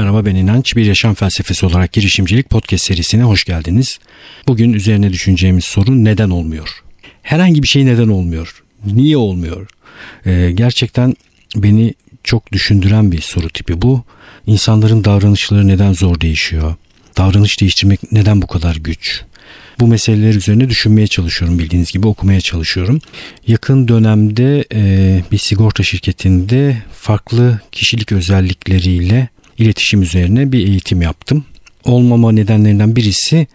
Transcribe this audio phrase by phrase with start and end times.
[0.00, 0.76] Merhaba ben İnanç.
[0.76, 3.98] Bir yaşam felsefesi olarak girişimcilik podcast serisine hoş geldiniz.
[4.48, 6.82] Bugün üzerine düşüneceğimiz soru neden olmuyor?
[7.22, 8.62] Herhangi bir şey neden olmuyor?
[8.86, 9.68] Niye olmuyor?
[10.26, 11.14] Ee, gerçekten
[11.56, 11.94] beni
[12.24, 14.02] çok düşündüren bir soru tipi bu.
[14.46, 16.74] İnsanların davranışları neden zor değişiyor?
[17.18, 19.22] Davranış değiştirmek neden bu kadar güç?
[19.80, 23.00] Bu meseleler üzerine düşünmeye çalışıyorum bildiğiniz gibi okumaya çalışıyorum.
[23.46, 29.28] Yakın dönemde e, bir sigorta şirketinde farklı kişilik özellikleriyle
[29.60, 31.44] iletişim üzerine bir eğitim yaptım.
[31.84, 33.46] Olmama nedenlerinden birisi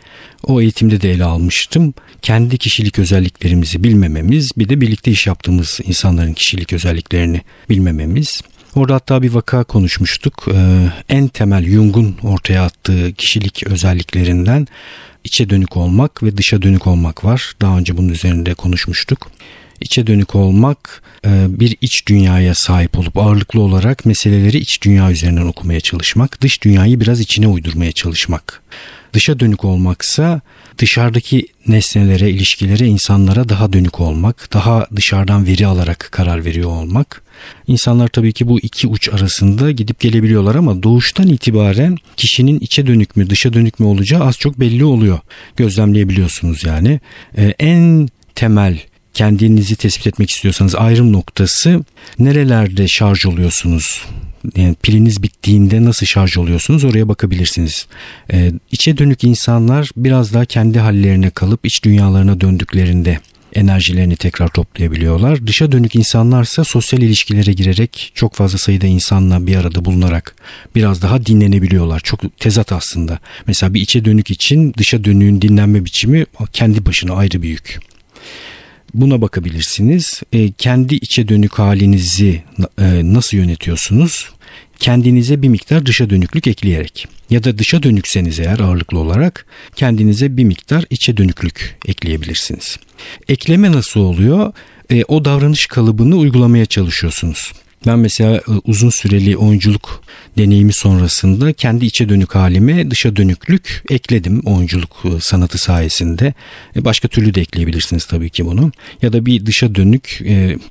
[0.44, 1.94] o eğitimde de ele almıştım.
[2.22, 8.42] Kendi kişilik özelliklerimizi bilmememiz bir de birlikte iş yaptığımız insanların kişilik özelliklerini bilmememiz.
[8.76, 10.48] Orada hatta bir vaka konuşmuştuk.
[10.54, 14.68] Ee, en temel Jung'un ortaya attığı kişilik özelliklerinden
[15.24, 17.54] içe dönük olmak ve dışa dönük olmak var.
[17.62, 19.32] Daha önce bunun üzerinde konuşmuştuk.
[19.82, 25.46] İçe dönük olmak e, bir iç dünyaya sahip olup ağırlıklı olarak meseleleri iç dünya üzerinden
[25.46, 28.62] okumaya çalışmak, dış dünyayı biraz içine uydurmaya çalışmak.
[29.14, 30.42] Dışa dönük olmaksa
[30.78, 37.22] dışarıdaki nesnelere, ilişkilere, insanlara daha dönük olmak, daha dışarıdan veri alarak karar veriyor olmak.
[37.68, 43.16] İnsanlar tabii ki bu iki uç arasında gidip gelebiliyorlar ama doğuştan itibaren kişinin içe dönük
[43.16, 45.20] mü dışa dönük mü olacağı az çok belli oluyor.
[45.56, 47.00] Gözlemleyebiliyorsunuz yani.
[47.38, 48.80] Ee, en temel
[49.16, 51.84] kendinizi tespit etmek istiyorsanız ayrım noktası
[52.20, 54.06] nerelerde şarj oluyorsunuz?
[54.56, 57.88] Yani piliniz bittiğinde nasıl şarj oluyorsunuz oraya bakabilirsiniz.
[58.34, 63.20] Ee, içe dönük insanlar biraz daha kendi hallerine kalıp iç dünyalarına döndüklerinde
[63.54, 65.48] enerjilerini tekrar toplayabiliyorlar.
[65.48, 70.36] Dışa dönük insanlarsa sosyal ilişkilere girerek çok fazla sayıda insanla bir arada bulunarak
[70.76, 72.00] biraz daha dinlenebiliyorlar.
[72.00, 73.20] Çok tezat aslında.
[73.48, 77.80] Mesela bir içe dönük için dışa dönüğün dinlenme biçimi kendi başına ayrı bir yük.
[78.96, 80.22] Buna bakabilirsiniz.
[80.34, 82.44] E, kendi içe dönük halinizi
[82.80, 84.30] e, nasıl yönetiyorsunuz?
[84.80, 90.44] Kendinize bir miktar dışa dönüklük ekleyerek ya da dışa dönükseniz eğer ağırlıklı olarak kendinize bir
[90.44, 92.78] miktar içe dönüklük ekleyebilirsiniz.
[93.28, 94.54] Ekleme nasıl oluyor?
[94.92, 97.54] E, o davranış kalıbını uygulamaya çalışıyorsunuz.
[97.86, 100.04] Ben mesela e, uzun süreli oyunculuk
[100.38, 106.34] deneyimi sonrasında kendi içe dönük halime dışa dönüklük ekledim oyunculuk e, sanatı sayesinde.
[106.76, 108.72] E, başka türlü de ekleyebilirsiniz tabii ki bunu.
[109.02, 110.22] Ya da bir dışa dönük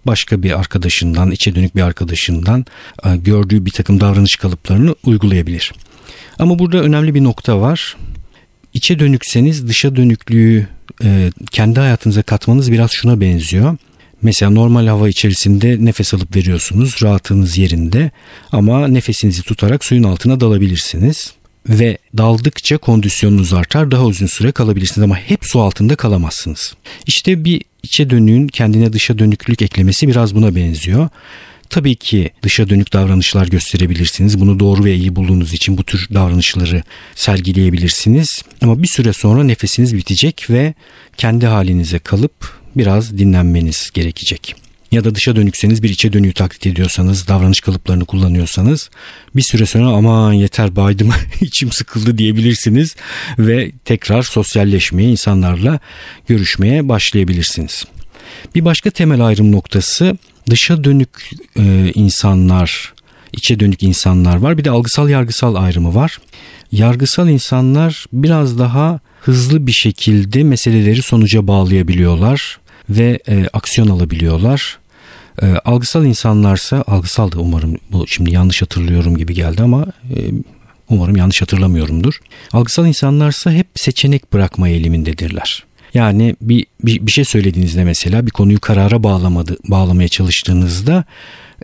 [0.06, 2.66] başka bir arkadaşından, içe dönük bir arkadaşından
[3.14, 5.72] gördüğü bir takım davranış kalıplarını uygulayabilir.
[6.38, 7.96] Ama burada önemli bir nokta var.
[8.74, 10.66] İçe dönükseniz dışa dönüklüğü
[11.50, 13.76] kendi hayatınıza katmanız biraz şuna benziyor.
[14.24, 18.10] Mesela normal hava içerisinde nefes alıp veriyorsunuz rahatınız yerinde
[18.52, 21.32] ama nefesinizi tutarak suyun altına dalabilirsiniz
[21.68, 26.74] ve daldıkça kondisyonunuz artar daha uzun süre kalabilirsiniz ama hep su altında kalamazsınız.
[27.06, 31.08] İşte bir içe dönüğün kendine dışa dönüklük eklemesi biraz buna benziyor.
[31.70, 34.40] Tabii ki dışa dönük davranışlar gösterebilirsiniz.
[34.40, 36.82] Bunu doğru ve iyi bulduğunuz için bu tür davranışları
[37.14, 38.42] sergileyebilirsiniz.
[38.62, 40.74] Ama bir süre sonra nefesiniz bitecek ve
[41.16, 44.54] kendi halinize kalıp biraz dinlenmeniz gerekecek.
[44.94, 48.90] Ya da dışa dönükseniz bir içe dönüğü taklit ediyorsanız, davranış kalıplarını kullanıyorsanız
[49.36, 52.96] bir süre sonra aman yeter baydım içim sıkıldı diyebilirsiniz
[53.38, 55.80] ve tekrar sosyalleşmeye, insanlarla
[56.28, 57.84] görüşmeye başlayabilirsiniz.
[58.54, 60.18] Bir başka temel ayrım noktası
[60.50, 62.92] dışa dönük e, insanlar,
[63.32, 64.58] içe dönük insanlar var.
[64.58, 66.18] Bir de algısal yargısal ayrımı var.
[66.72, 72.58] Yargısal insanlar biraz daha hızlı bir şekilde meseleleri sonuca bağlayabiliyorlar
[72.90, 74.78] ve e, aksiyon alabiliyorlar.
[75.42, 80.18] E, algısal insanlarsa algısal da umarım bu şimdi yanlış hatırlıyorum gibi geldi ama e,
[80.90, 82.20] umarım yanlış hatırlamıyorumdur.
[82.52, 85.64] Algısal insanlarsa hep seçenek bırakma eğilimindedirler.
[85.94, 91.04] Yani bir, bir, bir şey söylediğinizde mesela bir konuyu karara bağlamadı, bağlamaya çalıştığınızda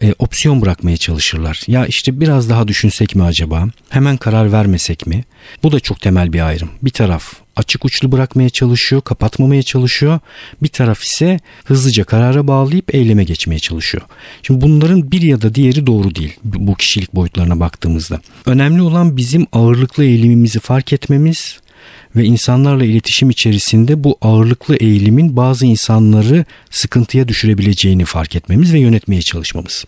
[0.03, 1.63] e, opsiyon bırakmaya çalışırlar.
[1.67, 3.69] Ya işte biraz daha düşünsek mi acaba?
[3.89, 5.25] Hemen karar vermesek mi?
[5.63, 6.71] Bu da çok temel bir ayrım.
[6.83, 10.19] Bir taraf açık uçlu bırakmaya çalışıyor, kapatmamaya çalışıyor.
[10.63, 14.05] Bir taraf ise hızlıca karara bağlayıp eyleme geçmeye çalışıyor.
[14.43, 18.21] Şimdi bunların bir ya da diğeri doğru değil bu kişilik boyutlarına baktığımızda.
[18.47, 21.59] Önemli olan bizim ağırlıklı eğilimimizi fark etmemiz
[22.17, 29.23] ve insanlarla iletişim içerisinde bu ağırlıklı eğilimin bazı insanları sıkıntıya düşürebileceğini fark etmemiz ve yönetmeye
[29.23, 29.85] çalışmamız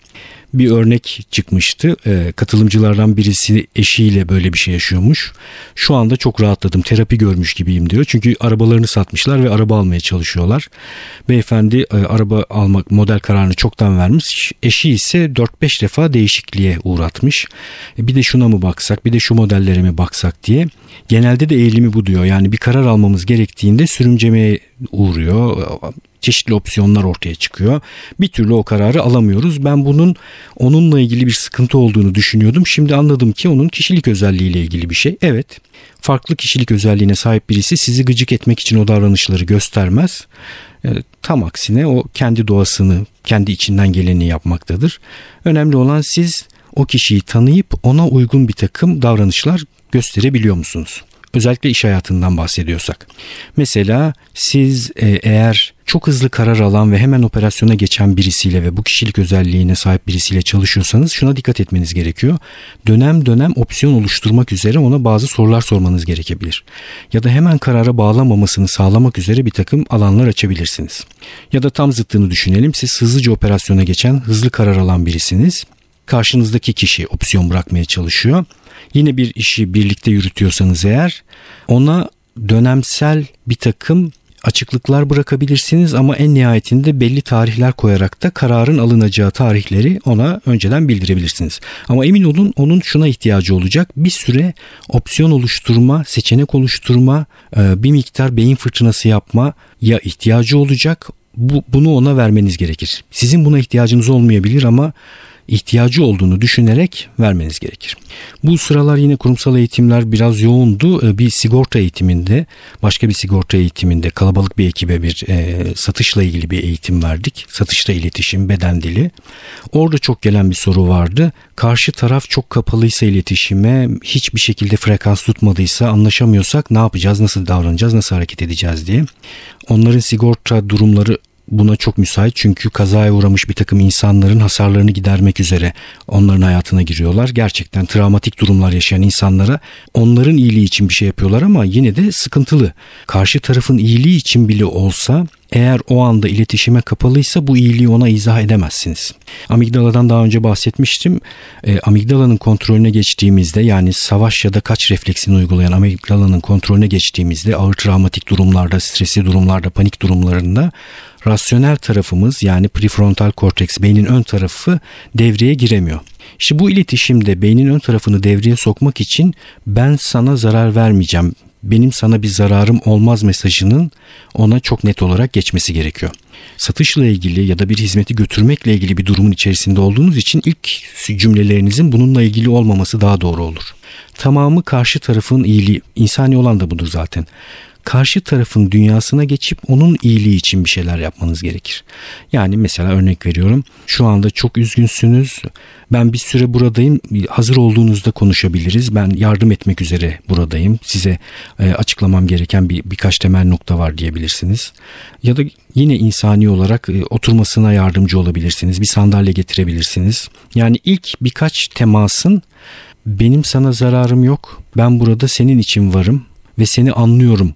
[0.54, 1.96] bir örnek çıkmıştı.
[2.06, 5.32] E, katılımcılardan birisi eşiyle böyle bir şey yaşıyormuş.
[5.74, 8.04] Şu anda çok rahatladım terapi görmüş gibiyim diyor.
[8.08, 10.68] Çünkü arabalarını satmışlar ve araba almaya çalışıyorlar.
[11.28, 14.52] Beyefendi e, araba almak model kararını çoktan vermiş.
[14.62, 17.46] Eşi ise 4-5 defa değişikliğe uğratmış.
[17.98, 20.66] E, bir de şuna mı baksak bir de şu modellere mi baksak diye.
[21.08, 22.24] Genelde de eğilimi bu diyor.
[22.24, 24.58] Yani bir karar almamız gerektiğinde sürümcemeye
[24.92, 25.66] uğruyor
[26.22, 27.80] çeşitli opsiyonlar ortaya çıkıyor.
[28.20, 29.64] Bir türlü o kararı alamıyoruz.
[29.64, 30.16] Ben bunun
[30.56, 32.66] onunla ilgili bir sıkıntı olduğunu düşünüyordum.
[32.66, 35.16] Şimdi anladım ki onun kişilik özelliğiyle ilgili bir şey.
[35.22, 35.60] Evet
[36.00, 40.26] farklı kişilik özelliğine sahip birisi sizi gıcık etmek için o davranışları göstermez.
[40.84, 40.88] E,
[41.22, 45.00] tam aksine o kendi doğasını, kendi içinden geleni yapmaktadır.
[45.44, 46.46] Önemli olan siz
[46.76, 51.02] o kişiyi tanıyıp ona uygun bir takım davranışlar gösterebiliyor musunuz?
[51.34, 53.06] Özellikle iş hayatından bahsediyorsak.
[53.56, 58.82] Mesela siz e, eğer çok hızlı karar alan ve hemen operasyona geçen birisiyle ve bu
[58.82, 62.38] kişilik özelliğine sahip birisiyle çalışıyorsanız şuna dikkat etmeniz gerekiyor.
[62.86, 66.64] Dönem dönem opsiyon oluşturmak üzere ona bazı sorular sormanız gerekebilir.
[67.12, 71.04] Ya da hemen karara bağlamamasını sağlamak üzere bir takım alanlar açabilirsiniz.
[71.52, 72.74] Ya da tam zıttını düşünelim.
[72.74, 75.64] Siz hızlıca operasyona geçen, hızlı karar alan birisiniz.
[76.06, 78.44] Karşınızdaki kişi opsiyon bırakmaya çalışıyor
[78.94, 81.22] yine bir işi birlikte yürütüyorsanız eğer
[81.68, 82.08] ona
[82.48, 84.12] dönemsel bir takım
[84.44, 91.60] açıklıklar bırakabilirsiniz ama en nihayetinde belli tarihler koyarak da kararın alınacağı tarihleri ona önceden bildirebilirsiniz.
[91.88, 93.90] Ama emin olun onun şuna ihtiyacı olacak.
[93.96, 94.54] Bir süre
[94.88, 97.26] opsiyon oluşturma, seçenek oluşturma,
[97.56, 101.08] e, bir miktar beyin fırtınası yapma ya ihtiyacı olacak.
[101.36, 103.04] Bu, bunu ona vermeniz gerekir.
[103.10, 104.92] Sizin buna ihtiyacınız olmayabilir ama
[105.52, 107.96] ihtiyacı olduğunu düşünerek vermeniz gerekir.
[108.44, 111.08] Bu sıralar yine kurumsal eğitimler biraz yoğundu.
[111.08, 112.46] Ee, bir sigorta eğitiminde,
[112.82, 117.46] başka bir sigorta eğitiminde kalabalık bir ekibe bir e, satışla ilgili bir eğitim verdik.
[117.48, 119.10] Satışta iletişim, beden dili.
[119.72, 121.32] Orada çok gelen bir soru vardı.
[121.56, 128.16] Karşı taraf çok kapalıysa iletişime, hiçbir şekilde frekans tutmadıysa, anlaşamıyorsak ne yapacağız, nasıl davranacağız, nasıl
[128.16, 129.04] hareket edeceğiz diye.
[129.68, 131.18] Onların sigorta durumları
[131.50, 135.72] buna çok müsait çünkü kazaya uğramış bir takım insanların hasarlarını gidermek üzere
[136.08, 137.28] onların hayatına giriyorlar.
[137.28, 139.60] Gerçekten travmatik durumlar yaşayan insanlara
[139.94, 142.72] onların iyiliği için bir şey yapıyorlar ama yine de sıkıntılı.
[143.06, 148.40] Karşı tarafın iyiliği için bile olsa eğer o anda iletişime kapalıysa bu iyiliği ona izah
[148.40, 149.12] edemezsiniz.
[149.48, 151.20] Amigdaladan daha önce bahsetmiştim.
[151.64, 157.74] E, amigdalanın kontrolüne geçtiğimizde yani savaş ya da kaç refleksini uygulayan amigdalanın kontrolüne geçtiğimizde ağır
[157.74, 160.72] travmatik durumlarda, stresli durumlarda, panik durumlarında
[161.26, 164.80] rasyonel tarafımız yani prefrontal korteks beynin ön tarafı
[165.14, 166.00] devreye giremiyor.
[166.40, 169.34] İşte bu iletişimde beynin ön tarafını devreye sokmak için
[169.66, 173.90] ben sana zarar vermeyeceğim, benim sana bir zararım olmaz mesajının
[174.34, 176.12] ona çok net olarak geçmesi gerekiyor.
[176.56, 180.68] Satışla ilgili ya da bir hizmeti götürmekle ilgili bir durumun içerisinde olduğunuz için ilk
[181.20, 183.74] cümlelerinizin bununla ilgili olmaması daha doğru olur.
[184.14, 187.26] Tamamı karşı tarafın iyiliği, insani olan da budur zaten
[187.84, 191.84] karşı tarafın dünyasına geçip onun iyiliği için bir şeyler yapmanız gerekir.
[192.32, 195.42] Yani mesela örnek veriyorum şu anda çok üzgünsünüz
[195.92, 201.18] ben bir süre buradayım hazır olduğunuzda konuşabiliriz ben yardım etmek üzere buradayım size
[201.58, 204.72] e, açıklamam gereken bir birkaç temel nokta var diyebilirsiniz.
[205.22, 205.42] Ya da
[205.74, 210.28] yine insani olarak e, oturmasına yardımcı olabilirsiniz bir sandalye getirebilirsiniz.
[210.54, 212.42] Yani ilk birkaç temasın
[213.06, 216.26] benim sana zararım yok ben burada senin için varım
[216.58, 217.54] ve seni anlıyorum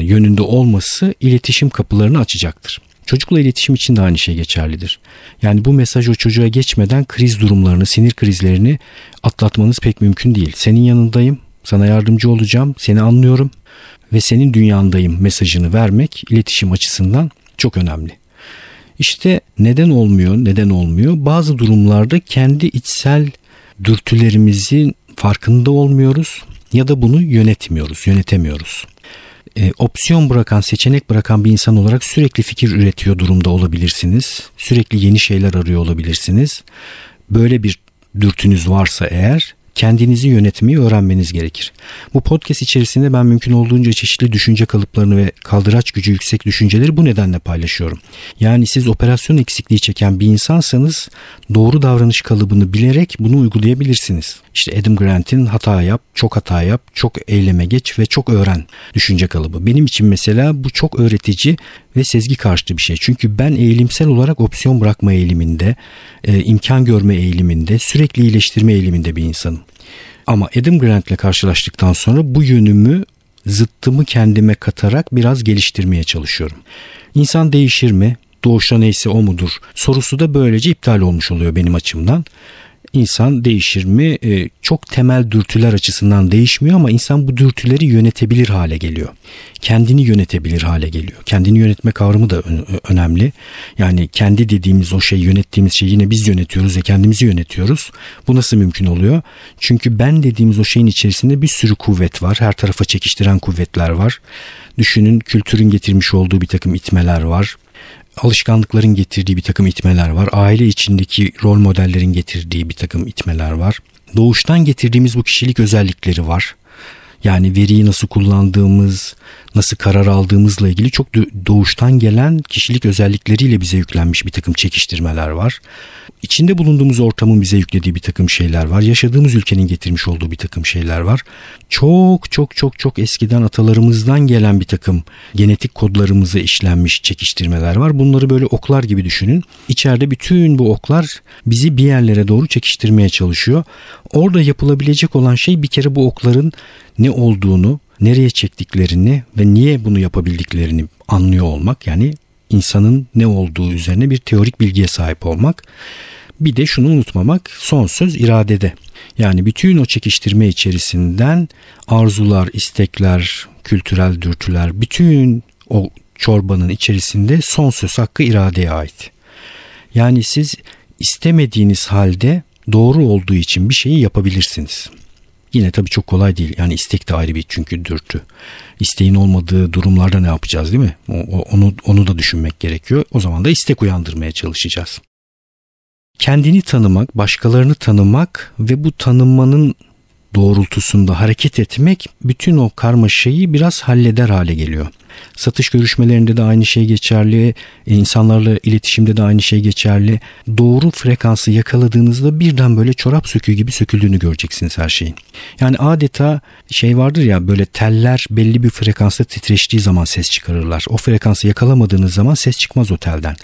[0.00, 2.80] yönünde olması iletişim kapılarını açacaktır.
[3.06, 4.98] Çocukla iletişim için de aynı şey geçerlidir.
[5.42, 8.78] Yani bu mesaj o çocuğa geçmeden kriz durumlarını, sinir krizlerini
[9.22, 10.52] atlatmanız pek mümkün değil.
[10.54, 13.50] Senin yanındayım, sana yardımcı olacağım, seni anlıyorum
[14.12, 18.12] ve senin dünyandayım mesajını vermek iletişim açısından çok önemli.
[18.98, 21.14] İşte neden olmuyor, neden olmuyor?
[21.16, 23.30] Bazı durumlarda kendi içsel
[23.84, 28.84] dürtülerimizin farkında olmuyoruz ya da bunu yönetmiyoruz, yönetemiyoruz
[29.56, 34.50] e, opsiyon bırakan, seçenek bırakan bir insan olarak sürekli fikir üretiyor durumda olabilirsiniz.
[34.56, 36.64] Sürekli yeni şeyler arıyor olabilirsiniz.
[37.30, 37.78] Böyle bir
[38.20, 41.72] dürtünüz varsa eğer kendinizi yönetmeyi öğrenmeniz gerekir.
[42.14, 47.04] Bu podcast içerisinde ben mümkün olduğunca çeşitli düşünce kalıplarını ve kaldıraç gücü yüksek düşünceleri bu
[47.04, 47.98] nedenle paylaşıyorum.
[48.40, 51.08] Yani siz operasyon eksikliği çeken bir insansanız
[51.54, 54.40] doğru davranış kalıbını bilerek bunu uygulayabilirsiniz.
[54.54, 59.26] İşte Adam Grant'in hata yap, çok hata yap, çok eyleme geç ve çok öğren düşünce
[59.26, 59.66] kalıbı.
[59.66, 61.56] Benim için mesela bu çok öğretici
[61.98, 62.96] ve sezgi karşıtı bir şey.
[63.00, 65.76] Çünkü ben eğilimsel olarak opsiyon bırakma eğiliminde,
[66.24, 69.60] e, imkan görme eğiliminde, sürekli iyileştirme eğiliminde bir insanım.
[70.26, 73.04] Ama Adam Grant ile karşılaştıktan sonra bu yönümü
[73.46, 76.56] zıttımı kendime katarak biraz geliştirmeye çalışıyorum.
[77.14, 78.16] İnsan değişir mi?
[78.44, 79.50] Doğuşta neyse o mudur?
[79.74, 82.24] Sorusu da böylece iptal olmuş oluyor benim açımdan
[82.92, 84.18] insan değişir mi?
[84.24, 89.08] E, çok temel dürtüler açısından değişmiyor ama insan bu dürtüleri yönetebilir hale geliyor.
[89.60, 91.22] Kendini yönetebilir hale geliyor.
[91.26, 92.42] Kendini yönetme kavramı da
[92.88, 93.32] önemli.
[93.78, 97.90] Yani kendi dediğimiz o şey yönettiğimiz şeyi yine biz yönetiyoruz ve kendimizi yönetiyoruz.
[98.26, 99.22] Bu nasıl mümkün oluyor?
[99.60, 102.36] Çünkü ben dediğimiz o şeyin içerisinde bir sürü kuvvet var.
[102.40, 104.20] Her tarafa çekiştiren kuvvetler var.
[104.78, 107.56] Düşünün kültürün getirmiş olduğu bir takım itmeler var
[108.22, 110.28] alışkanlıkların getirdiği bir takım itmeler var.
[110.32, 113.78] Aile içindeki rol modellerin getirdiği bir takım itmeler var.
[114.16, 116.54] Doğuştan getirdiğimiz bu kişilik özellikleri var.
[117.24, 119.16] Yani veriyi nasıl kullandığımız,
[119.54, 121.06] nasıl karar aldığımızla ilgili çok
[121.46, 125.60] doğuştan gelen kişilik özellikleriyle bize yüklenmiş bir takım çekiştirmeler var.
[126.22, 128.80] İçinde bulunduğumuz ortamın bize yüklediği bir takım şeyler var.
[128.80, 131.22] Yaşadığımız ülkenin getirmiş olduğu bir takım şeyler var.
[131.68, 135.02] Çok çok çok çok eskiden atalarımızdan gelen bir takım
[135.34, 137.98] genetik kodlarımıza işlenmiş çekiştirmeler var.
[137.98, 139.42] Bunları böyle oklar gibi düşünün.
[139.68, 141.06] İçeride bütün bu oklar
[141.46, 143.64] bizi bir yerlere doğru çekiştirmeye çalışıyor.
[144.12, 146.52] Orada yapılabilecek olan şey bir kere bu okların
[146.98, 151.86] ne olduğunu, nereye çektiklerini ve niye bunu yapabildiklerini anlıyor olmak.
[151.86, 152.14] Yani
[152.50, 155.62] insanın ne olduğu üzerine bir teorik bilgiye sahip olmak.
[156.40, 158.74] Bir de şunu unutmamak son söz iradede.
[159.18, 161.48] Yani bütün o çekiştirme içerisinden
[161.88, 169.10] arzular, istekler, kültürel dürtüler, bütün o çorbanın içerisinde son söz hakkı iradeye ait.
[169.94, 170.54] Yani siz
[170.98, 174.90] istemediğiniz halde doğru olduğu için bir şeyi yapabilirsiniz.
[175.52, 176.54] Yine tabii çok kolay değil.
[176.58, 178.22] Yani istek de ayrı bir çünkü dürtü.
[178.80, 180.96] İsteğin olmadığı durumlarda ne yapacağız değil mi?
[181.52, 183.04] Onu, onu da düşünmek gerekiyor.
[183.12, 185.00] O zaman da istek uyandırmaya çalışacağız.
[186.18, 189.74] Kendini tanımak, başkalarını tanımak ve bu tanınmanın
[190.34, 194.86] doğrultusunda hareket etmek bütün o karmaşayı biraz halleder hale geliyor.
[195.36, 197.54] Satış görüşmelerinde de aynı şey geçerli,
[197.86, 200.20] insanlarla iletişimde de aynı şey geçerli.
[200.58, 205.14] Doğru frekansı yakaladığınızda birden böyle çorap söküğü gibi söküldüğünü göreceksiniz her şeyin.
[205.60, 210.84] Yani adeta şey vardır ya böyle teller belli bir frekansta titreştiği zaman ses çıkarırlar.
[210.88, 213.36] O frekansı yakalamadığınız zaman ses çıkmaz otelden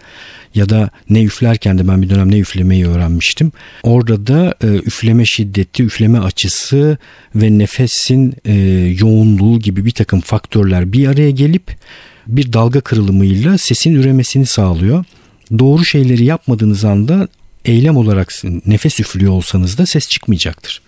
[0.55, 3.53] ya da ne üflerken de ben bir dönem ne üflemeyi öğrenmiştim.
[3.83, 6.99] Orada da e, üfleme şiddeti, üfleme açısı
[7.35, 8.53] ve nefesin e,
[9.01, 11.64] yoğunluğu gibi bir takım faktörler bir araya gelip
[12.27, 15.05] bir dalga kırılımıyla sesin üremesini sağlıyor.
[15.59, 17.29] Doğru şeyleri yapmadığınız anda
[17.65, 18.33] eylem olarak
[18.67, 20.83] nefes üflüyor olsanız da ses çıkmayacaktır.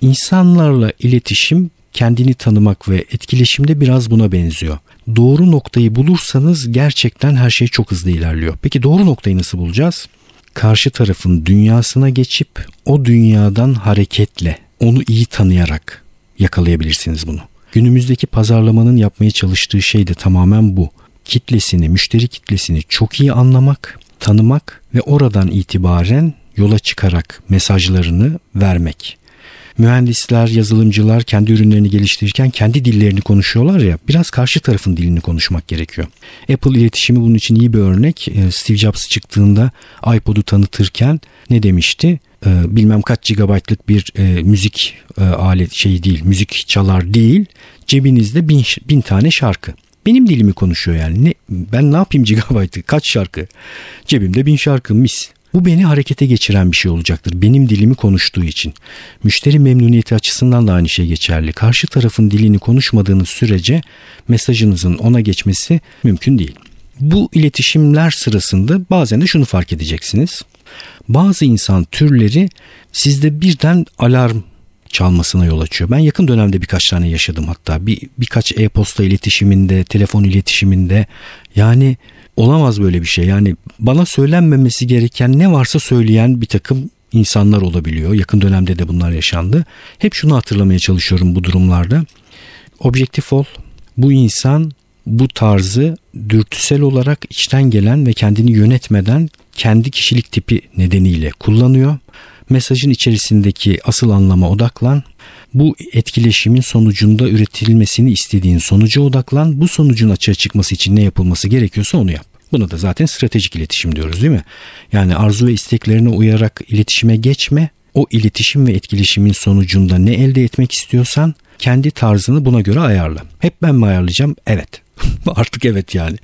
[0.00, 4.78] İnsanlarla iletişim kendini tanımak ve etkileşimde biraz buna benziyor.
[5.16, 8.56] Doğru noktayı bulursanız gerçekten her şey çok hızlı ilerliyor.
[8.62, 10.06] Peki doğru noktayı nasıl bulacağız?
[10.54, 12.48] Karşı tarafın dünyasına geçip
[12.84, 16.04] o dünyadan hareketle onu iyi tanıyarak
[16.38, 17.40] yakalayabilirsiniz bunu.
[17.76, 20.90] Günümüzdeki pazarlamanın yapmaya çalıştığı şey de tamamen bu.
[21.24, 29.18] Kitlesini, müşteri kitlesini çok iyi anlamak, tanımak ve oradan itibaren yola çıkarak mesajlarını vermek
[29.78, 36.06] mühendisler, yazılımcılar kendi ürünlerini geliştirirken kendi dillerini konuşuyorlar ya biraz karşı tarafın dilini konuşmak gerekiyor.
[36.52, 38.28] Apple iletişimi bunun için iyi bir örnek.
[38.28, 39.70] Ee, Steve Jobs çıktığında
[40.16, 42.20] iPod'u tanıtırken ne demişti?
[42.46, 47.44] Ee, bilmem kaç gigabaytlık bir e, müzik e, alet şeyi değil, müzik çalar değil.
[47.86, 49.72] Cebinizde bin, bin tane şarkı.
[50.06, 51.24] Benim dilimi konuşuyor yani.
[51.24, 52.82] Ne, ben ne yapayım gigabaytı?
[52.82, 53.46] Kaç şarkı?
[54.06, 55.30] Cebimde bin şarkı mis.
[55.54, 57.32] Bu beni harekete geçiren bir şey olacaktır.
[57.42, 58.74] Benim dilimi konuştuğu için.
[59.24, 61.52] Müşteri memnuniyeti açısından da aynı şey geçerli.
[61.52, 63.80] Karşı tarafın dilini konuşmadığınız sürece
[64.28, 66.54] mesajınızın ona geçmesi mümkün değil.
[67.00, 70.42] Bu iletişimler sırasında bazen de şunu fark edeceksiniz.
[71.08, 72.48] Bazı insan türleri
[72.92, 74.38] sizde birden alarm
[74.88, 75.90] çalmasına yol açıyor.
[75.90, 77.86] Ben yakın dönemde birkaç tane yaşadım hatta.
[77.86, 81.06] Bir birkaç e-posta iletişiminde, telefon iletişiminde
[81.56, 81.96] yani
[82.36, 83.24] olamaz böyle bir şey.
[83.26, 88.14] Yani bana söylenmemesi gereken ne varsa söyleyen bir takım insanlar olabiliyor.
[88.14, 89.64] Yakın dönemde de bunlar yaşandı.
[89.98, 92.04] Hep şunu hatırlamaya çalışıyorum bu durumlarda.
[92.80, 93.44] Objektif ol.
[93.96, 94.72] Bu insan
[95.06, 95.96] bu tarzı
[96.28, 101.98] dürtüsel olarak içten gelen ve kendini yönetmeden kendi kişilik tipi nedeniyle kullanıyor.
[102.50, 105.02] Mesajın içerisindeki asıl anlama odaklan.
[105.54, 109.60] Bu etkileşimin sonucunda üretilmesini istediğin sonuca odaklan.
[109.60, 112.26] Bu sonucun açığa çıkması için ne yapılması gerekiyorsa onu yap.
[112.52, 114.44] Buna da zaten stratejik iletişim diyoruz değil mi?
[114.92, 117.68] Yani arzu ve isteklerine uyarak iletişime geçme.
[117.94, 123.22] O iletişim ve etkileşimin sonucunda ne elde etmek istiyorsan kendi tarzını buna göre ayarla.
[123.38, 124.36] Hep ben mi ayarlayacağım?
[124.46, 124.85] Evet.
[125.26, 126.16] Artık evet yani.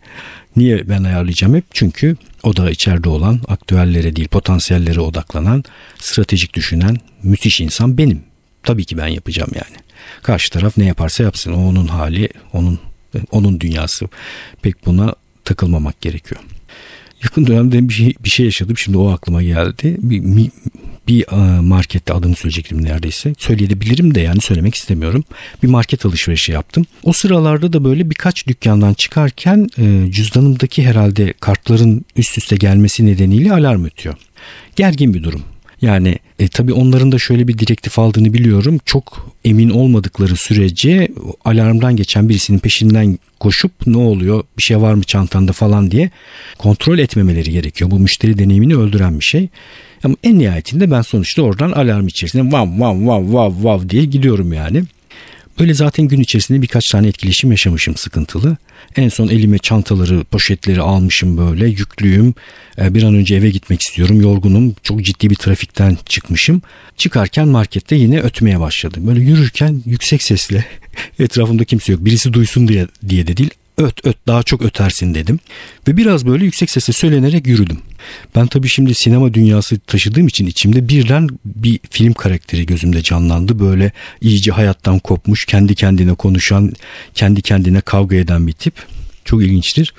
[0.57, 1.65] Niye ben ayarlayacağım hep?
[1.71, 5.65] Çünkü o da içeride olan aktüellere değil potansiyellere odaklanan,
[5.99, 8.23] stratejik düşünen müthiş insan benim.
[8.63, 9.77] Tabii ki ben yapacağım yani.
[10.23, 11.53] Karşı taraf ne yaparsa yapsın.
[11.53, 12.79] O onun hali, onun
[13.31, 14.09] onun dünyası.
[14.63, 15.15] Pek buna
[15.45, 16.41] takılmamak gerekiyor.
[17.25, 18.79] Yakın dönemde bir şey, bir şey yaşadım.
[18.79, 19.97] Şimdi o aklıma geldi.
[20.03, 20.51] Bir,
[21.09, 23.35] bir e, markette adını söyleyecektim neredeyse.
[23.39, 25.25] Söyleyebilirim de yani söylemek istemiyorum.
[25.63, 26.87] Bir market alışverişi yaptım.
[27.03, 33.53] O sıralarda da böyle birkaç dükkandan çıkarken e, cüzdanımdaki herhalde kartların üst üste gelmesi nedeniyle
[33.53, 34.15] alarm ötüyor.
[34.77, 35.43] Gergin bir durum.
[35.83, 38.81] Yani e, tabii onların da şöyle bir direktif aldığını biliyorum.
[38.85, 41.09] Çok emin olmadıkları sürece
[41.45, 46.11] alarmdan geçen birisinin peşinden koşup ne oluyor bir şey var mı çantanda falan diye
[46.59, 47.91] kontrol etmemeleri gerekiyor.
[47.91, 49.49] Bu müşteri deneyimini öldüren bir şey.
[50.05, 54.53] Ama en nihayetinde ben sonuçta oradan alarm içerisinde vav vav vav vav vav diye gidiyorum
[54.53, 54.83] yani.
[55.59, 58.57] Böyle zaten gün içerisinde birkaç tane etkileşim yaşamışım sıkıntılı.
[58.97, 62.35] En son elime çantaları, poşetleri almışım böyle yüklüyüm.
[62.79, 64.21] E, bir an önce eve gitmek istiyorum.
[64.21, 64.75] Yorgunum.
[64.83, 66.63] Çok ciddi bir trafikten çıkmışım.
[66.97, 68.99] Çıkarken markette yine ötmeye başladı.
[69.01, 70.65] Böyle yürürken yüksek sesle
[71.19, 72.05] etrafımda kimse yok.
[72.05, 75.39] Birisi duysun diye, diye de değil öt öt daha çok ötersin dedim.
[75.89, 77.79] Ve biraz böyle yüksek sesle söylenerek yürüdüm.
[78.37, 83.59] Ben tabii şimdi sinema dünyası taşıdığım için içimde birden bir film karakteri gözümde canlandı.
[83.59, 86.73] Böyle iyice hayattan kopmuş, kendi kendine konuşan,
[87.15, 88.75] kendi kendine kavga eden bir tip.
[89.25, 89.95] Çok ilginçtir.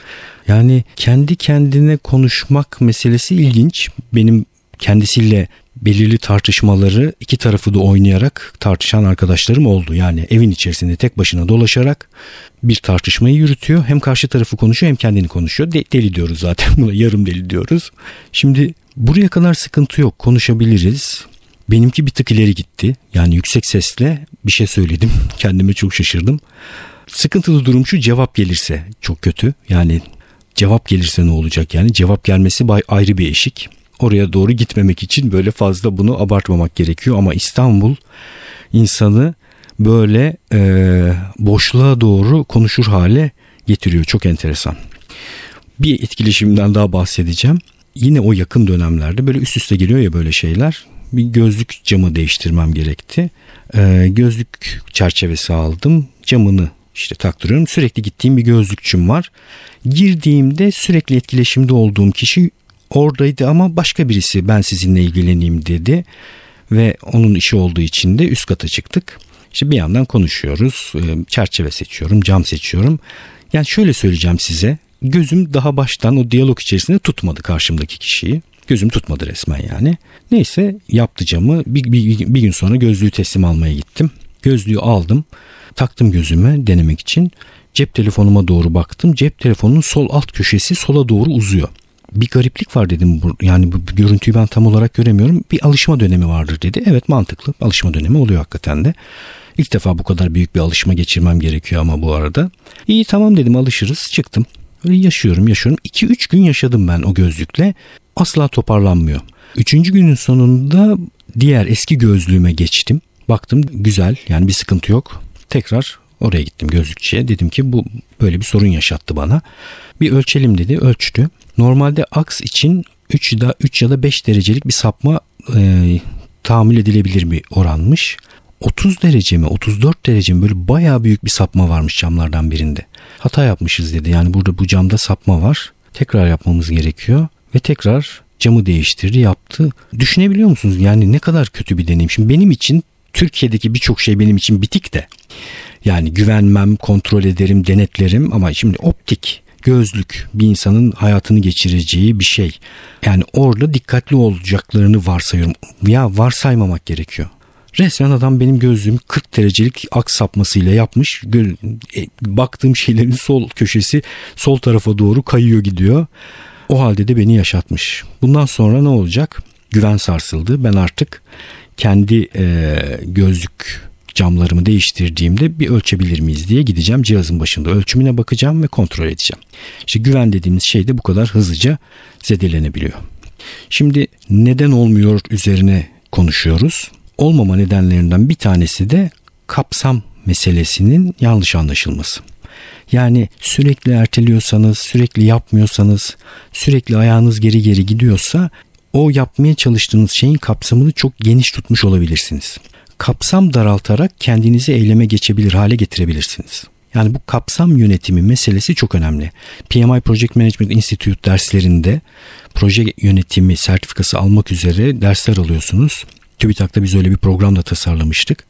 [0.48, 3.90] Yani kendi kendine konuşmak meselesi ilginç.
[4.14, 4.46] Benim
[4.80, 5.48] kendisiyle
[5.86, 9.94] belirli tartışmaları iki tarafı da oynayarak tartışan arkadaşlarım oldu.
[9.94, 12.10] Yani evin içerisinde tek başına dolaşarak
[12.64, 13.84] bir tartışmayı yürütüyor.
[13.86, 15.72] Hem karşı tarafı konuşuyor hem kendini konuşuyor.
[15.72, 17.92] De- deli diyoruz zaten buna yarım deli diyoruz.
[18.32, 21.26] Şimdi buraya kadar sıkıntı yok konuşabiliriz.
[21.70, 22.96] Benimki bir tık ileri gitti.
[23.14, 25.12] Yani yüksek sesle bir şey söyledim.
[25.38, 26.40] Kendime çok şaşırdım.
[27.08, 29.54] Sıkıntılı durum şu cevap gelirse çok kötü.
[29.70, 30.02] Yani
[30.56, 31.94] cevap gelirse ne olacak yani?
[31.94, 33.70] Cevap gelmesi ayrı bir eşik
[34.00, 37.18] oraya doğru gitmemek için böyle fazla bunu abartmamak gerekiyor.
[37.18, 37.96] Ama İstanbul
[38.74, 39.34] insanı
[39.80, 43.32] böyle e, boşluğa doğru konuşur hale
[43.68, 44.04] getiriyor.
[44.04, 44.76] Çok enteresan.
[45.80, 47.60] Bir etkileşimden daha bahsedeceğim.
[47.96, 50.86] Yine o yakın dönemlerde böyle üst üste geliyor ya böyle şeyler.
[51.14, 53.30] Bir gözlük camı değiştirmem gerekti.
[53.76, 56.08] Ee, gözlük çerçevesi aldım.
[56.24, 57.68] Camını işte taktırıyorum.
[57.68, 59.32] Sürekli gittiğim bir gözlükçüm var.
[59.86, 62.52] Girdiğimde sürekli etkileşimde olduğum kişi
[63.00, 66.06] oradaydı ama başka birisi ben sizinle ilgileneyim dedi
[66.72, 69.20] ve onun işi olduğu için de üst kata çıktık.
[69.54, 70.94] İşte bir yandan konuşuyoruz.
[70.96, 73.00] Ee, çerçeve seçiyorum, cam seçiyorum.
[73.54, 74.78] Yani şöyle söyleyeceğim size.
[75.02, 78.42] Gözüm daha baştan o diyalog içerisinde tutmadı karşımdaki kişiyi.
[78.68, 79.98] Gözüm tutmadı resmen yani.
[80.32, 81.64] Neyse yaptı camı.
[81.66, 84.12] Bir, bir, bir gün sonra gözlüğü teslim almaya gittim.
[84.42, 85.24] Gözlüğü aldım.
[85.76, 87.32] Taktım gözüme denemek için.
[87.74, 89.14] Cep telefonuma doğru baktım.
[89.14, 91.70] Cep telefonunun sol alt köşesi sola doğru uzuyor
[92.16, 93.22] bir gariplik var dedim.
[93.42, 95.44] Yani bu görüntüyü ben tam olarak göremiyorum.
[95.52, 96.84] Bir alışma dönemi vardır dedi.
[96.86, 97.54] Evet mantıklı.
[97.62, 98.94] Alışma dönemi oluyor hakikaten de.
[99.58, 102.52] İlk defa bu kadar büyük bir alışma geçirmem gerekiyor ama bu arada.
[102.88, 104.10] İyi tamam dedim alışırız.
[104.12, 104.46] Çıktım.
[104.86, 105.80] Öyle yaşıyorum yaşıyorum.
[105.86, 107.74] 2-3 gün yaşadım ben o gözlükle.
[108.16, 109.22] Asla toparlanmıyor.
[109.56, 110.98] Üçüncü günün sonunda
[111.40, 113.02] diğer eski gözlüğüme geçtim.
[113.30, 115.24] Baktım güzel yani bir sıkıntı yok.
[115.50, 117.28] Tekrar oraya gittim gözlükçüye.
[117.28, 117.86] Dedim ki bu
[118.22, 119.42] böyle bir sorun yaşattı bana.
[120.02, 120.78] Bir ölçelim dedi.
[120.78, 121.30] Ölçtü.
[121.58, 125.20] Normalde aks için 3 ya da 3 ya da 5 derecelik bir sapma
[125.56, 126.00] e,
[126.44, 128.18] tahammül edilebilir bir oranmış.
[128.62, 132.86] 30 derece mi 34 derece mi böyle bayağı büyük bir sapma varmış camlardan birinde.
[133.20, 135.74] Hata yapmışız dedi yani burada bu camda sapma var.
[135.94, 139.70] Tekrar yapmamız gerekiyor ve tekrar camı değiştirdi yaptı.
[140.00, 142.10] Düşünebiliyor musunuz yani ne kadar kötü bir deneyim.
[142.10, 145.08] Şimdi benim için Türkiye'deki birçok şey benim için bitik de.
[145.86, 152.60] Yani güvenmem, kontrol ederim, denetlerim ama şimdi optik gözlük bir insanın hayatını geçireceği bir şey.
[153.06, 155.56] Yani orada dikkatli olacaklarını varsayıyorum.
[155.88, 157.30] Ya varsaymamak gerekiyor.
[157.80, 161.24] Resmen adam benim gözlüğüm 40 derecelik aks sapmasıyla yapmış.
[161.96, 164.02] E, baktığım şeylerin sol köşesi
[164.36, 166.06] sol tarafa doğru kayıyor gidiyor.
[166.70, 168.04] O halde de beni yaşatmış.
[168.22, 169.44] Bundan sonra ne olacak?
[169.72, 170.64] Güven sarsıldı.
[170.64, 171.22] Ben artık
[171.78, 173.82] kendi e, gözlük
[174.16, 179.44] camlarımı değiştirdiğimde bir ölçebilir miyiz diye gideceğim cihazın başında ölçümüne bakacağım ve kontrol edeceğim.
[179.88, 181.78] İşte güven dediğimiz şey de bu kadar hızlıca
[182.24, 182.94] zedelenebiliyor.
[183.70, 186.92] Şimdi neden olmuyor üzerine konuşuyoruz.
[187.18, 189.12] Olmama nedenlerinden bir tanesi de
[189.48, 192.22] kapsam meselesinin yanlış anlaşılması.
[192.92, 196.18] Yani sürekli erteliyorsanız, sürekli yapmıyorsanız,
[196.54, 198.50] sürekli ayağınız geri geri gidiyorsa
[198.94, 202.58] o yapmaya çalıştığınız şeyin kapsamını çok geniş tutmuş olabilirsiniz
[202.98, 206.64] kapsam daraltarak kendinizi eyleme geçebilir hale getirebilirsiniz.
[206.94, 209.32] Yani bu kapsam yönetimi meselesi çok önemli.
[209.70, 212.02] PMI Project Management Institute derslerinde
[212.54, 216.06] proje yönetimi sertifikası almak üzere dersler alıyorsunuz.
[216.40, 218.44] TÜBİTAK'ta biz öyle bir program da tasarlamıştık.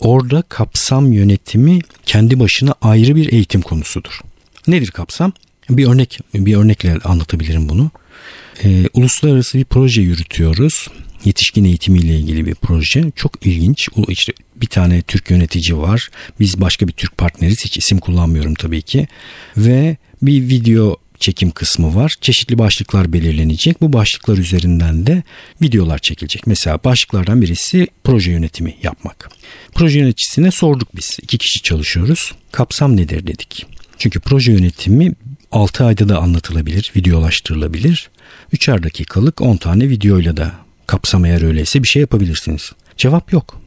[0.00, 4.20] Orada kapsam yönetimi kendi başına ayrı bir eğitim konusudur.
[4.66, 5.32] Nedir kapsam?
[5.70, 7.90] Bir örnek bir örnekle anlatabilirim bunu.
[8.64, 10.88] Ee, uluslararası bir proje yürütüyoruz
[11.24, 13.10] yetişkin eğitimiyle ilgili bir proje.
[13.16, 13.88] Çok ilginç.
[14.08, 16.08] İşte bir tane Türk yönetici var.
[16.40, 17.64] Biz başka bir Türk partneriz.
[17.64, 19.08] Hiç isim kullanmıyorum tabii ki.
[19.56, 22.14] Ve bir video çekim kısmı var.
[22.20, 23.80] Çeşitli başlıklar belirlenecek.
[23.80, 25.22] Bu başlıklar üzerinden de
[25.62, 26.46] videolar çekilecek.
[26.46, 29.30] Mesela başlıklardan birisi proje yönetimi yapmak.
[29.74, 31.18] Proje yöneticisine sorduk biz.
[31.22, 32.32] İki kişi çalışıyoruz.
[32.52, 33.66] Kapsam nedir dedik.
[33.98, 35.12] Çünkü proje yönetimi
[35.52, 38.10] 6 ayda da anlatılabilir, videolaştırılabilir.
[38.52, 40.52] 3'er dakikalık 10 tane videoyla da
[40.92, 42.72] kapsam eğer öyleyse bir şey yapabilirsiniz.
[42.96, 43.60] Cevap yok.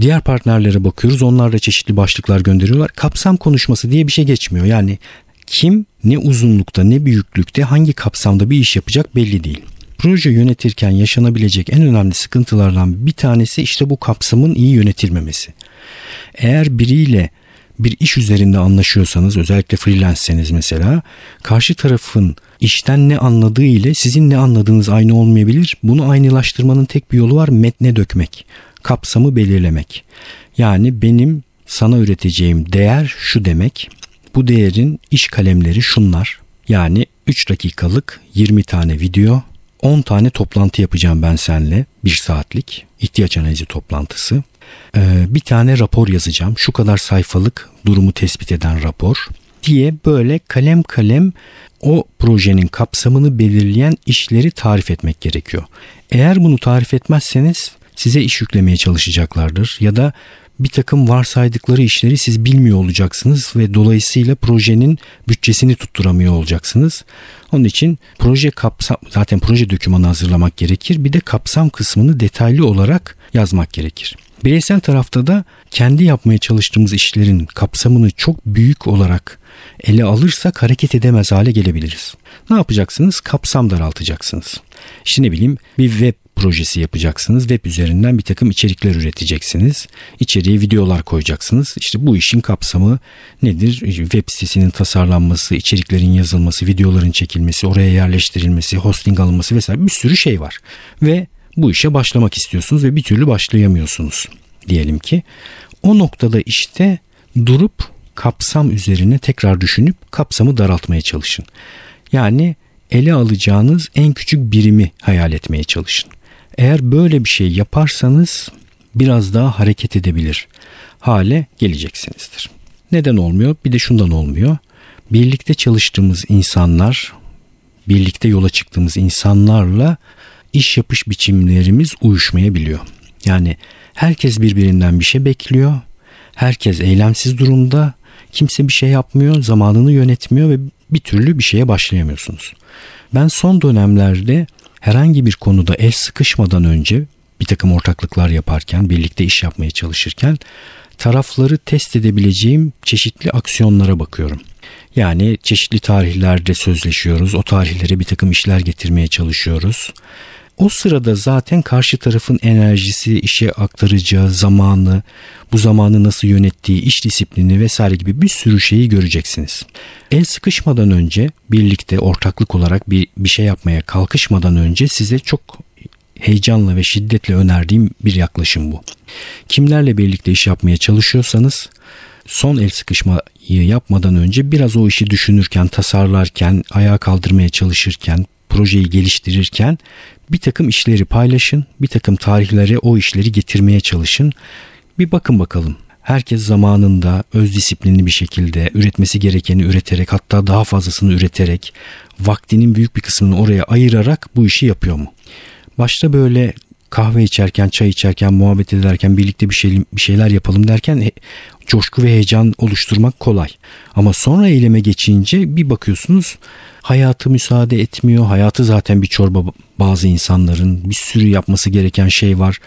[0.00, 1.22] Diğer partnerlere bakıyoruz.
[1.22, 2.88] Onlar da çeşitli başlıklar gönderiyorlar.
[2.88, 4.66] Kapsam konuşması diye bir şey geçmiyor.
[4.66, 4.98] Yani
[5.46, 9.60] kim ne uzunlukta ne büyüklükte hangi kapsamda bir iş yapacak belli değil.
[9.98, 15.52] Proje yönetirken yaşanabilecek en önemli sıkıntılardan bir tanesi işte bu kapsamın iyi yönetilmemesi.
[16.34, 17.30] Eğer biriyle
[17.84, 21.02] bir iş üzerinde anlaşıyorsanız özellikle freelance'seniz mesela
[21.42, 25.76] karşı tarafın işten ne anladığı ile sizin ne anladığınız aynı olmayabilir.
[25.82, 28.46] Bunu aynılaştırmanın tek bir yolu var metne dökmek.
[28.82, 30.04] Kapsamı belirlemek.
[30.58, 33.90] Yani benim sana üreteceğim değer şu demek.
[34.34, 36.40] Bu değerin iş kalemleri şunlar.
[36.68, 39.42] Yani 3 dakikalık 20 tane video,
[39.82, 41.86] 10 tane toplantı yapacağım ben seninle.
[42.04, 44.42] 1 saatlik ihtiyaç analizi toplantısı.
[44.96, 46.54] Ee, bir tane rapor yazacağım.
[46.58, 49.28] Şu kadar sayfalık durumu tespit eden rapor
[49.62, 51.32] diye böyle kalem kalem
[51.80, 55.62] o projenin kapsamını belirleyen işleri tarif etmek gerekiyor.
[56.10, 60.12] Eğer bunu tarif etmezseniz size iş yüklemeye çalışacaklardır ya da
[60.60, 67.04] bir takım varsaydıkları işleri siz bilmiyor olacaksınız ve dolayısıyla projenin bütçesini tutturamıyor olacaksınız.
[67.52, 71.04] Onun için proje kapsam zaten proje dokümanı hazırlamak gerekir.
[71.04, 74.16] Bir de kapsam kısmını detaylı olarak yazmak gerekir.
[74.44, 79.38] Bireysel tarafta da kendi yapmaya çalıştığımız işlerin kapsamını çok büyük olarak
[79.84, 82.14] ele alırsak hareket edemez hale gelebiliriz.
[82.50, 83.20] Ne yapacaksınız?
[83.20, 84.60] Kapsam daraltacaksınız.
[85.04, 87.48] İşte ne bileyim bir web projesi yapacaksınız.
[87.48, 89.86] Web üzerinden bir takım içerikler üreteceksiniz.
[90.20, 91.74] İçeriye videolar koyacaksınız.
[91.78, 92.98] İşte bu işin kapsamı
[93.42, 93.72] nedir?
[93.84, 100.40] Web sitesinin tasarlanması, içeriklerin yazılması, videoların çekilmesi, oraya yerleştirilmesi, hosting alınması vesaire bir sürü şey
[100.40, 100.58] var.
[101.02, 101.26] Ve
[101.56, 104.26] bu işe başlamak istiyorsunuz ve bir türlü başlayamıyorsunuz
[104.68, 105.22] diyelim ki.
[105.82, 106.98] O noktada işte
[107.46, 111.44] durup kapsam üzerine tekrar düşünüp kapsamı daraltmaya çalışın.
[112.12, 112.56] Yani
[112.90, 116.10] ele alacağınız en küçük birimi hayal etmeye çalışın.
[116.58, 118.48] Eğer böyle bir şey yaparsanız
[118.94, 120.48] biraz daha hareket edebilir
[121.02, 122.50] hale geleceksinizdir.
[122.92, 123.56] Neden olmuyor?
[123.64, 124.56] Bir de şundan olmuyor.
[125.10, 127.12] Birlikte çalıştığımız insanlar,
[127.88, 129.96] birlikte yola çıktığımız insanlarla
[130.52, 132.80] iş yapış biçimlerimiz uyuşmayabiliyor.
[133.24, 133.56] Yani
[133.94, 135.80] herkes birbirinden bir şey bekliyor.
[136.34, 137.94] Herkes eylemsiz durumda.
[138.32, 140.58] Kimse bir şey yapmıyor, zamanını yönetmiyor ve
[140.90, 142.52] bir türlü bir şeye başlayamıyorsunuz.
[143.14, 144.46] Ben son dönemlerde
[144.82, 147.02] herhangi bir konuda el sıkışmadan önce
[147.40, 150.38] bir takım ortaklıklar yaparken, birlikte iş yapmaya çalışırken
[150.98, 154.40] tarafları test edebileceğim çeşitli aksiyonlara bakıyorum.
[154.96, 157.34] Yani çeşitli tarihlerde sözleşiyoruz.
[157.34, 159.92] O tarihlere bir takım işler getirmeye çalışıyoruz.
[160.56, 165.02] O sırada zaten karşı tarafın enerjisi, işe aktaracağı zamanı,
[165.52, 169.62] bu zamanı nasıl yönettiği, iş disiplini vesaire gibi bir sürü şeyi göreceksiniz.
[170.10, 175.40] El sıkışmadan önce birlikte ortaklık olarak bir, bir şey yapmaya kalkışmadan önce size çok
[176.20, 178.82] heyecanla ve şiddetle önerdiğim bir yaklaşım bu.
[179.48, 181.70] Kimlerle birlikte iş yapmaya çalışıyorsanız
[182.26, 189.78] son el sıkışmayı yapmadan önce biraz o işi düşünürken, tasarlarken, ayağa kaldırmaya çalışırken, projeyi geliştirirken
[190.32, 194.32] bir takım işleri paylaşın, bir takım tarihlere o işleri getirmeye çalışın.
[194.98, 195.76] Bir bakın bakalım.
[196.02, 201.74] Herkes zamanında öz disiplinli bir şekilde üretmesi gerekeni üreterek hatta daha fazlasını üreterek
[202.20, 205.12] vaktinin büyük bir kısmını oraya ayırarak bu işi yapıyor mu?
[205.78, 206.52] Başta böyle
[206.92, 211.10] kahve içerken, çay içerken, muhabbet ederken birlikte bir, şey, bir şeyler yapalım derken
[211.66, 213.48] coşku ve heyecan oluşturmak kolay.
[213.96, 216.38] Ama sonra eyleme geçince bir bakıyorsunuz
[216.82, 218.26] hayatı müsaade etmiyor.
[218.26, 219.44] Hayatı zaten bir çorba
[219.78, 222.58] bazı insanların bir sürü yapması gereken şey var.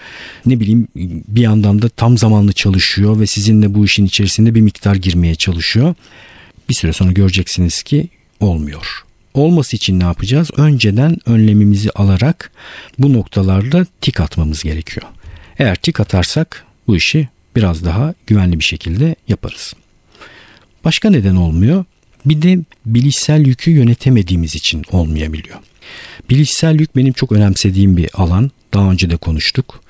[0.45, 0.87] Ne bileyim
[1.27, 5.95] bir yandan da tam zamanlı çalışıyor ve sizinle bu işin içerisinde bir miktar girmeye çalışıyor.
[6.69, 8.07] Bir süre sonra göreceksiniz ki
[8.39, 9.04] olmuyor.
[9.35, 10.51] Olması için ne yapacağız?
[10.57, 12.51] Önceden önlemimizi alarak
[12.99, 15.07] bu noktalarda tik atmamız gerekiyor.
[15.59, 19.73] Eğer tik atarsak bu işi biraz daha güvenli bir şekilde yaparız.
[20.83, 21.85] Başka neden olmuyor?
[22.25, 25.57] Bir de bilişsel yükü yönetemediğimiz için olmayabiliyor.
[26.29, 28.51] Bilişsel yük benim çok önemsediğim bir alan.
[28.73, 29.81] Daha önce de konuştuk.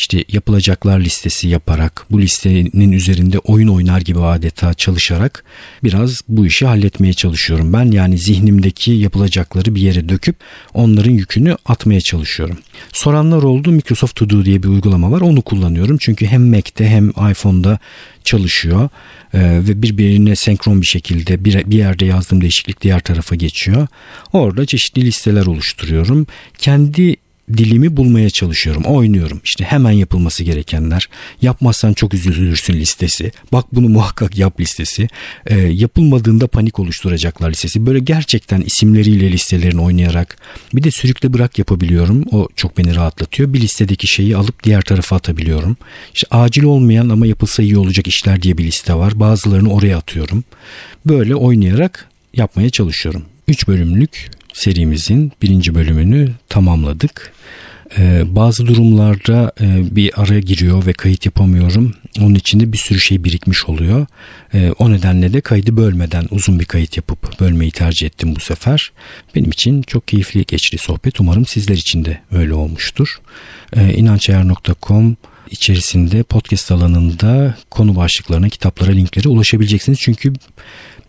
[0.00, 5.44] İşte yapılacaklar listesi yaparak bu listenin üzerinde oyun oynar gibi adeta çalışarak
[5.84, 7.72] biraz bu işi halletmeye çalışıyorum.
[7.72, 10.36] Ben yani zihnimdeki yapılacakları bir yere döküp
[10.74, 12.58] onların yükünü atmaya çalışıyorum.
[12.92, 15.98] Soranlar oldu Microsoft To Do diye bir uygulama var onu kullanıyorum.
[16.00, 17.78] Çünkü hem Mac'te hem iPhone'da
[18.24, 18.88] çalışıyor
[19.34, 23.86] ee, ve birbirine senkron bir şekilde bir, bir yerde yazdığım değişiklik diğer tarafa geçiyor.
[24.32, 26.26] Orada çeşitli listeler oluşturuyorum.
[26.58, 27.16] Kendi
[27.56, 28.82] dilimi bulmaya çalışıyorum.
[28.82, 29.40] Oynuyorum.
[29.44, 31.08] İşte hemen yapılması gerekenler.
[31.42, 33.32] Yapmazsan çok üzülürsün listesi.
[33.52, 35.08] Bak bunu muhakkak yap listesi.
[35.46, 37.86] E, yapılmadığında panik oluşturacaklar listesi.
[37.86, 40.36] Böyle gerçekten isimleriyle listelerini oynayarak
[40.74, 42.24] bir de sürükle bırak yapabiliyorum.
[42.32, 43.52] O çok beni rahatlatıyor.
[43.52, 45.76] Bir listedeki şeyi alıp diğer tarafa atabiliyorum.
[46.14, 49.20] İşte acil olmayan ama yapılsa iyi olacak işler diye bir liste var.
[49.20, 50.44] Bazılarını oraya atıyorum.
[51.06, 53.22] Böyle oynayarak yapmaya çalışıyorum.
[53.48, 57.32] 3 bölümlük serimizin birinci bölümünü tamamladık.
[57.98, 61.94] Ee, bazı durumlarda e, bir araya giriyor ve kayıt yapamıyorum.
[62.20, 64.06] Onun içinde bir sürü şey birikmiş oluyor.
[64.54, 68.92] Ee, o nedenle de kaydı bölmeden uzun bir kayıt yapıp bölmeyi tercih ettim bu sefer.
[69.34, 71.20] Benim için çok keyifli geçti sohbet.
[71.20, 73.20] Umarım sizler için de öyle olmuştur.
[73.96, 75.16] İnançayar.com
[75.50, 79.98] içerisinde podcast alanında konu başlıklarına, kitaplara, linklere ulaşabileceksiniz.
[80.00, 80.32] Çünkü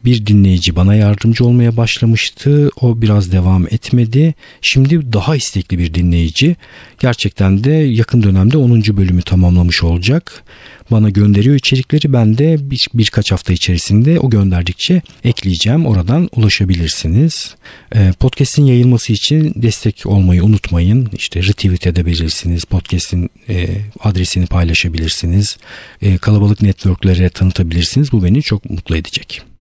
[0.06, 2.70] bir dinleyici bana yardımcı olmaya başlamıştı.
[2.82, 4.34] O biraz devam etmedi.
[4.62, 6.56] Şimdi daha istekli bir dinleyici
[7.00, 8.82] gerçekten de yakın dönemde 10.
[8.82, 10.44] bölümü tamamlamış olacak.
[10.92, 15.86] Bana gönderiyor içerikleri ben de bir, birkaç hafta içerisinde o gönderdikçe ekleyeceğim.
[15.86, 17.56] Oradan ulaşabilirsiniz.
[17.96, 21.10] Ee, podcast'in yayılması için destek olmayı unutmayın.
[21.14, 22.66] İşte retweet edebilirsiniz.
[22.66, 23.68] Podcast'in e,
[24.00, 25.58] adresini paylaşabilirsiniz.
[26.02, 28.12] E, kalabalık networklere tanıtabilirsiniz.
[28.12, 29.51] Bu beni çok mutlu edecek.